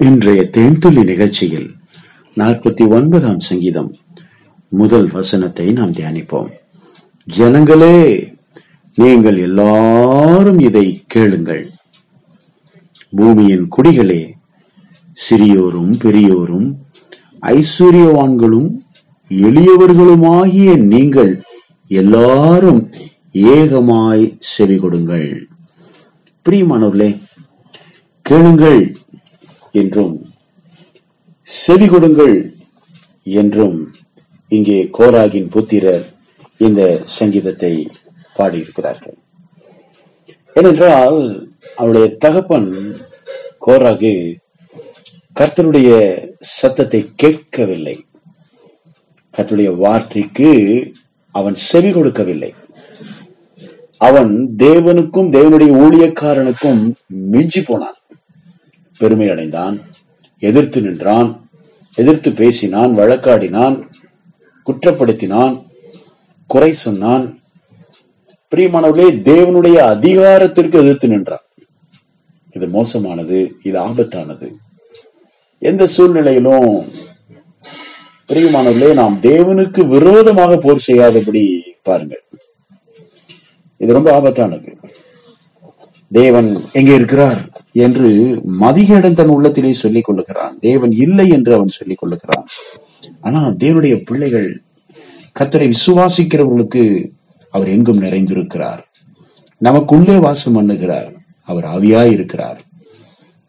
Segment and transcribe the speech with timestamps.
[0.00, 1.74] இன்றைய தேன்துளி நிகழ்ச்சியில்
[2.36, 3.94] நாற்பத்தி ஒன்பதாம் சங்கீதம்
[4.68, 6.50] முதல் வசனத்தை நாம் தியானிப்போம்.
[7.24, 7.96] ஜனங்களே
[8.94, 11.70] நீங்கள் எல்லாரும் இதை கேளுங்கள்.
[13.10, 14.34] பூமியின் குடிகளே
[15.28, 16.68] சிறியோரும் பெரியோரும்
[17.40, 18.70] ஐஸ்வர்யவான்களும்
[19.30, 21.42] எளியவர்களுமாகிய நீங்கள்
[21.88, 22.90] எல்லாரும்
[23.32, 25.46] ஏகமாய் செவி கொடுங்கள்
[26.46, 27.18] பிரியமானவர்களே
[28.22, 28.97] கேளுங்கள்.
[29.72, 30.16] என்றும்
[31.46, 32.36] செவி கொடுங்கள்
[33.26, 33.78] என்றும்
[34.48, 36.04] இங்கே கோராகின் புத்திரர்
[36.56, 36.82] இந்த
[37.18, 37.72] சங்கீதத்தை
[38.36, 39.16] பாடியிருக்கிறார்கள்.
[40.56, 41.18] ஏனென்றால்
[41.76, 42.70] அவருடைய தகப்பன்
[43.66, 44.12] கோராகு
[45.36, 45.90] கர்த்தருடைய
[46.40, 47.96] சத்தத்தை கேட்கவில்லை.
[49.34, 50.50] கர்த்தருடைய வார்த்தைக்கு
[51.34, 52.52] அவன் செவி கொடுக்கவில்லை.
[54.00, 54.32] அவன்
[54.64, 56.82] தேவனுக்கும் தேவனுடைய ஊழியக்காரனுக்கும்
[57.32, 57.98] மிஞ்சி போனான்.
[58.98, 59.82] பெருமை அடைந்தான்
[60.38, 61.48] எதிர்த்து நின்றான்.
[61.94, 63.88] எதிர்த்து பேசினான் வழக்காடினான்
[64.66, 65.66] குற்றப்படுத்தினான்
[66.46, 67.40] குறை சொன்னான்.
[68.54, 71.44] பிரியமானவர்களே தேவனுடைய அதிகாரத்திற்கு எதிர்த்து நின்றான்.
[72.50, 74.52] இது மோசமானது இது ஆபத்தானது.
[75.58, 76.92] எந்த சூழ்நிலையிலும்
[78.28, 82.22] பிரியமானவர்களே நாம் தேவனுக்கு விரோதமாக போர் செய்யாதபடி பாருங்கள்.
[83.76, 84.76] இது ரொம்ப ஆபத்தானது.
[86.12, 87.57] தேவன் எங்கே இருக்கிறார்?
[87.78, 90.54] என்று மதிகேடன் தன் உள்ளத்திலே சொல்லிக் கொள்ளுகிறான்.
[90.60, 92.46] தேவன் இல்லை என்று அவன் சொல்லிக் கொள்ளுகிறான்.
[93.20, 94.62] ஆனா தேவனுடைய பிள்ளைகள்
[95.40, 96.84] கத்தரை விசுவாசிக்கிறவர்களுக்கு
[97.50, 98.82] அவர் எங்கும் நிறைந்திருக்கிறார்.
[99.58, 101.12] நமக்குள்ளே வாசம் பண்ணுகிறார்.
[101.44, 102.60] அவர் ஆவியாய் இருக்கிறார்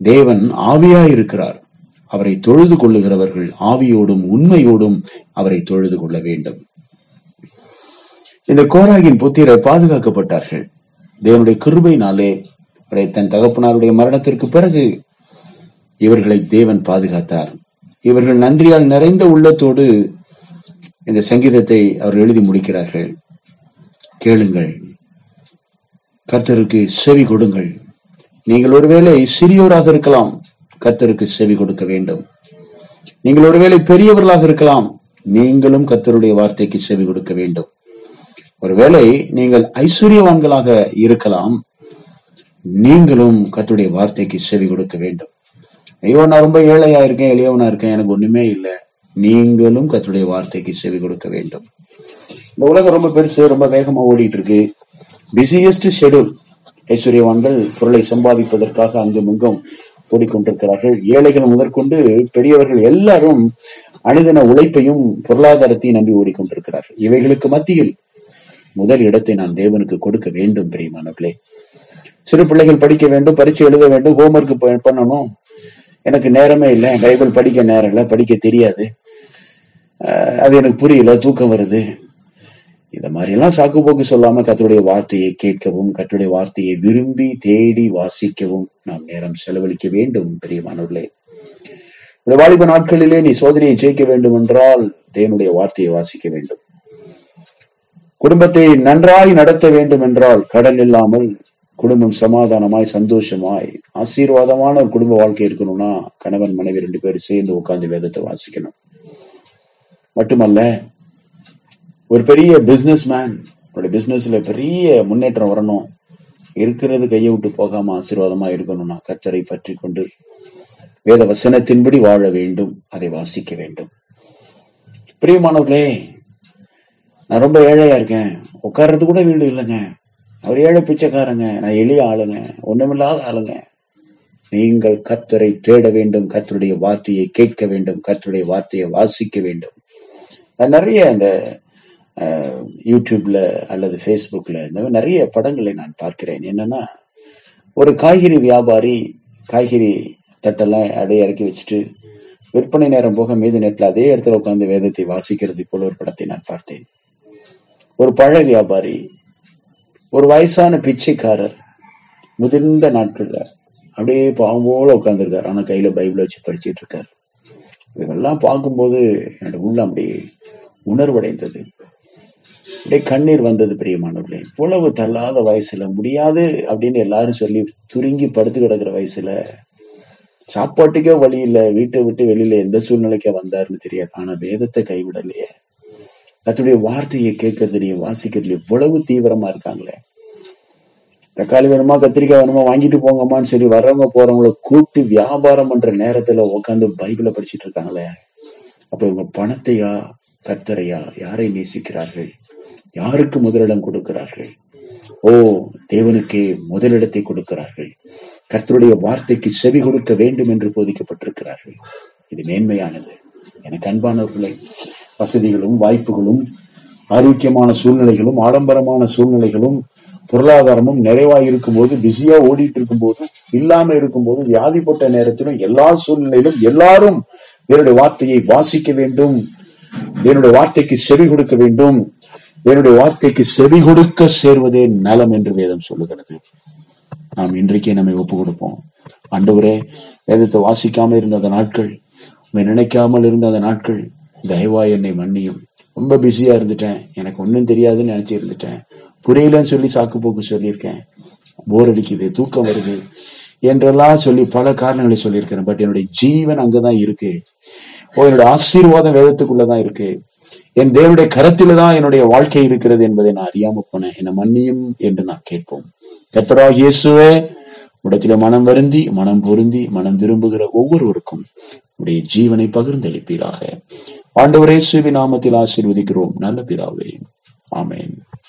[0.04, 1.58] தேவன் ஆவியாய் இருக்கிறார்
[2.08, 4.98] அவரை தொழுது கொள்ளுகிறவர்கள் ஆவியோடும் உண்மையோடும்
[5.32, 6.60] அவரை தொழுது கொள்ள வேண்டும்.
[8.46, 10.66] இந்த கோராகின் புத்திரர் பாதுகாக்கப்பட்டார்கள்.
[11.24, 12.44] தேவனுடைய கிருபையினாலே
[12.90, 15.02] அவருடைய தன் தகப்பனாருடைய மரணத்திற்கு பிறகு
[15.98, 17.56] இவர்களை தேவன் பாதுகாத்தார்.
[18.02, 20.14] இவர்கள் நன்றியால் நிறைந்த உள்ளத்தோடு
[21.04, 23.16] இந்த சங்கீதத்தை அவர் எழுதி முடிக்கிறார்கள்.
[24.18, 24.82] கேளுங்கள்.
[26.32, 27.82] கர்த்தருக்கு செவி கொடுங்கள்.
[28.44, 30.44] நீங்கள் ஒருவேளை சிறியோராக இருக்கலாம்.
[30.86, 32.26] கர்த்தருக்கு செவி கொடுக்க வேண்டும்.
[33.22, 35.00] நீங்கள் ஒருவேளை பெரியவர்களாக இருக்கலாம்.
[35.22, 37.70] நீங்களும் கர்த்தருடைய வார்த்தைக்கு செவி கொடுக்க வேண்டும்.
[38.60, 41.64] ஒருவேளை நீங்கள் ஐஸ்வர்யவான்களாக இருக்கலாம்.
[42.66, 45.32] நீங்களும் கத்துடைய வார்த்தைக்கு செவி கொடுக்க வேண்டும்.
[46.00, 48.74] ஐயோ நான் ரொம்ப ஏழையா இருக்கேன் எளியவனா இருக்கேன் எனக்கு ஒண்ணுமே இல்லை.
[49.14, 51.66] நீங்களும் கத்துடைய வார்த்தைக்கு செவி கொடுக்க வேண்டும்.
[52.54, 54.60] இந்த உலகம் ரொம்ப பெருசு ரொம்ப வேகமா ஓடிட்டு இருக்கு.
[55.34, 56.30] பிஸியஸ்ட் ஷெடியூல்
[56.96, 59.58] ஐஸ்வர்யவான்கள் பொருளை சம்பாதிப்பதற்காக அங்கும் இங்கும்
[60.12, 60.96] ஓடிக்கொண்டிருக்கிறார்கள்.
[61.16, 61.98] ஏழைகள் முதற்கொண்டு
[62.32, 63.42] பெரியவர்கள் எல்லாரும்
[64.10, 66.98] அனுதின உழைப்பையும் பொருளாதாரத்தையும் நம்பி ஓடிக்கொண்டிருக்கிறார்கள்.
[66.98, 67.92] இவைகளுக்கு மத்தியில்
[68.76, 71.32] முதல் இடத்தை நாம் தேவனுக்கு கொடுக்க வேண்டும் பிரியமானவர்களே.
[72.28, 75.30] சிறு பிள்ளைகள் படிக்க வேண்டும் பரீட்சை எழுத வேண்டும் ஹோம்ஒர்க் பண்ணணும்.
[76.06, 76.92] எனக்கு நேரமே இல்லை.
[77.06, 78.86] பைபிள் படிக்க நேரம் இல்லை படிக்க தெரியாது.
[80.46, 81.82] அது எனக்கு புரியல தூக்கம் வருது.
[82.94, 89.04] இந்த மாதிரி எல்லாம் சாக்கு போக்கு சொல்லாம கத்தருடைய வார்த்தையை கேட்கவும் கத்தருடைய வார்த்தையை விரும்பி தேடி வாசிக்கவும் நாம்
[89.10, 91.06] நேரம் செலவழிக்க வேண்டும் பெரியமானவர்களே
[92.28, 94.84] இந்த வாலிப நாட்களிலே நீ சோதனையை ஜெயிக்க வேண்டும் என்றால்
[95.18, 96.62] தேவனுடைய வார்த்தையை வாசிக்க வேண்டும்.
[98.22, 101.28] குடும்பத்தை நன்றாய் நடத்த வேண்டும் என்றால் கடன் இல்லாமல்
[101.82, 103.68] குடும்பம் சமாதானமாய் சந்தோஷமாய்
[104.00, 108.76] ஆசீர்வாதமான ஒரு குடும்ப வாழ்க்கை இருக்கணும்னா கணவன் மனைவி ரெண்டு பேரும் சேர்ந்து உட்காந்து வேதத்தை வாசிக்கணும்.
[110.14, 110.82] மட்டுமல்ல
[112.08, 115.86] ஒரு பெரிய பிசினஸ் மேன் அவருடைய பிசினஸ்ல பெரிய முன்னேற்றம் வரணும்.
[116.54, 120.04] இருக்கிறது கையை விட்டு போகாம ஆசீர்வாதமா இருக்கணும்னா கர்த்தரை பற்றி கொண்டு
[121.02, 123.90] வேத வசனத்தின்படி வாழ வேண்டும் அதை வாசிக்க வேண்டும்.
[125.22, 125.86] பிரியமானவர்களே
[127.28, 128.32] நான் ரொம்ப ஏழையா இருக்கேன்.
[128.64, 129.78] உட்கார்றது கூட வீடு இல்லைங்க.
[130.44, 132.38] அவர் ஏழை பிச்சைக்காரங்க நான் எளிய ஆளுங்க
[132.72, 133.54] ஒண்ணுமில்லாத ஆளுங்க.
[134.52, 139.76] நீங்கள் கர்த்தரை தேட வேண்டும் கர்த்தருடைய வார்த்தையை கேட்க வேண்டும் கர்த்தருடைய வார்த்தையை வாசிக்க வேண்டும்.
[140.60, 141.28] நான் நிறைய அந்த
[142.92, 143.40] யூடியூப்ல
[143.74, 146.42] அல்லது ஃபேஸ்புக்ல இந்த மாதிரி நிறைய படங்களை நான் பார்க்கிறேன்.
[146.52, 146.82] என்னன்னா
[147.78, 148.96] ஒரு காய்கறி வியாபாரி
[149.50, 149.92] காய்கறி
[150.44, 151.80] தட்டெல்லாம் அப்படியே இறக்கி வச்சுட்டு
[152.54, 156.84] விற்பனை நேரம் போக மீது நெட்ல அதே இடத்துல உட்காந்து வேதத்தை வாசிக்கிறது போல ஒரு படத்தை நான் பார்த்தேன்.
[158.00, 158.98] ஒரு பழ வியாபாரி
[160.14, 161.56] ஒரு வயசான பிச்சைக்காரர்
[162.36, 163.40] முதிர்ந்த நாட்கள்ல
[163.98, 165.48] அப்படியே பாவம் போல உட்கார்ந்துருக்காரு.
[165.48, 167.10] ஆனா கையில பைபிளை வச்சு படிச்சுட்டு இருக்காரு.
[167.94, 169.00] இதெல்லாம் பார்க்கும்போது
[169.40, 170.24] என்னோட உள்ள அப்படியே
[170.86, 171.62] உணர்வடைந்தது.
[172.78, 174.40] அப்படியே கண்ணீர் வந்தது பிரியமானவர்களே.
[174.40, 179.46] இவ்வளவு தள்ளாத வயசுல முடியாது அப்படின்னு எல்லாரும் சொல்லி துருங்கி படுத்து கிடக்குற வயசுல
[180.50, 185.50] சாப்பாட்டுக்கே வழி இல்லை வீட்டை விட்டு வெளியில எந்த சூழ்நிலைக்கு வந்தாருன்னு தெரியாது ஆனா வேதத்தை கைவிடலையே.
[186.50, 189.96] கத்துடைய வார்த்தையை கேட்கறதுலயும் வாசிக்கிறதுலயும் இவ்வளவு தீவிரமா இருக்காங்களே.
[191.36, 197.32] தக்காளி வேணுமா கத்திரிக்காய் வேணுமா வாங்கிட்டு போங்கம்மான்னு சொல்லி வர்றவங்க போறவங்கள கூப்பிட்டு வியாபாரம் பண்ற நேரத்துல உட்காந்து பைபிளை
[197.32, 198.06] படிச்சிட்டு இருக்காங்களே.
[198.90, 200.10] அப்ப இவங்க பணத்தையா
[200.50, 202.30] கர்த்தரையா யாரை நேசிக்கிறார்கள்?
[202.92, 204.50] யாருக்கு முதலிடம் கொடுக்கிறார்கள்?
[205.22, 205.32] ஓ
[205.94, 207.96] தேவனுக்கே முதலிடத்தை கொடுக்கிறார்கள்.
[208.54, 211.76] கர்த்தருடைய வார்த்தைக்கு செவி கொடுக்க வேண்டும் என்று போதிக்கப்பட்டிருக்கிறார்கள்.
[212.28, 213.12] இது மேன்மையானது.
[213.62, 214.58] எனக்கு அன்பானவர்களை
[215.20, 216.42] வசதிகளும் வாய்ப்புகளும்
[217.10, 219.78] ஆரோக்கியமான சூழ்நிலைகளும் ஆடம்பரமான சூழ்நிலைகளும்
[220.32, 223.24] பொருளாதாரமும் நிறைவாக இருக்கும்போது பிஸியா ஓடிட்டு இருக்கும்போது
[223.58, 227.18] இல்லாம இருக்கும்போது வியாதிப்பட்ட நேரத்திலும் எல்லா சூழ்நிலையிலும் எல்லாரும்
[227.70, 229.36] என்னுடைய வார்த்தையை வாசிக்க வேண்டும்.
[230.28, 231.98] என்னுடைய வார்த்தைக்கு செவி கொடுக்க வேண்டும்.
[232.70, 236.36] என்னுடைய வார்த்தைக்கு செவி கொடுக்க சேர்வதே நலம் என்று வேதம் சொல்லுகிறது.
[237.38, 238.78] நாம் இன்றைக்கே நம்மை ஒப்பு கொடுப்போம்
[239.36, 239.76] அன்றுவரே
[240.30, 241.92] வேதத்தை வாசிக்காம இருந்த அந்த நாட்கள்
[242.70, 244.00] நினைக்காமல் இருந்த அந்த நாட்கள்
[244.48, 245.60] தயவா என்னை மன்னியும்.
[245.94, 247.00] ரொம்ப பிஸியா இருந்துட்டேன்.
[247.14, 248.80] எனக்கு ஒன்றும் தெரியாதுன்னு நினைச்சு இருந்துட்டேன்
[249.28, 251.00] புரியலன்னு சொல்லி சாக்கு போக்கு சொல்லியிருக்கேன்.
[251.68, 253.04] போர் அடிக்குது தூக்கம் வருது
[253.60, 255.66] என்றெல்லாம் சொல்லி பல காரணங்களை சொல்லியிருக்கிறேன்.
[255.66, 257.42] பட் என்னுடைய ஜீவன் அங்கதான் இருக்கு.
[258.16, 260.22] ஓ என்னுடைய ஆசீர்வாதம் வேதத்துக்குள்ளதான் இருக்கு.
[260.74, 264.18] என் தேவனுடைய கரத்தில தான் என்னுடைய வாழ்க்கை இருக்கிறது என்பதை நான் அறியாம போனேன்.
[264.20, 265.86] என்னை மன்னியும் என்று நான் கேட்போம்.
[266.38, 267.50] கத்தரா இயேசுவே
[268.10, 271.44] உடத்தில மனம் வருந்தி மனம் பொருந்தி மனம் திரும்புகிற ஒவ்வொருவருக்கும்
[271.96, 273.60] உடைய ஜீவனை பகிர்ந்தளிப்பீராக.
[274.40, 276.32] ஆண்டவரே சுவி நாமத்தில் ஆசீர்வதிக்கிறோம்.
[276.36, 277.20] நல்ல பிதாவே.
[277.76, 278.18] ஆமேன்.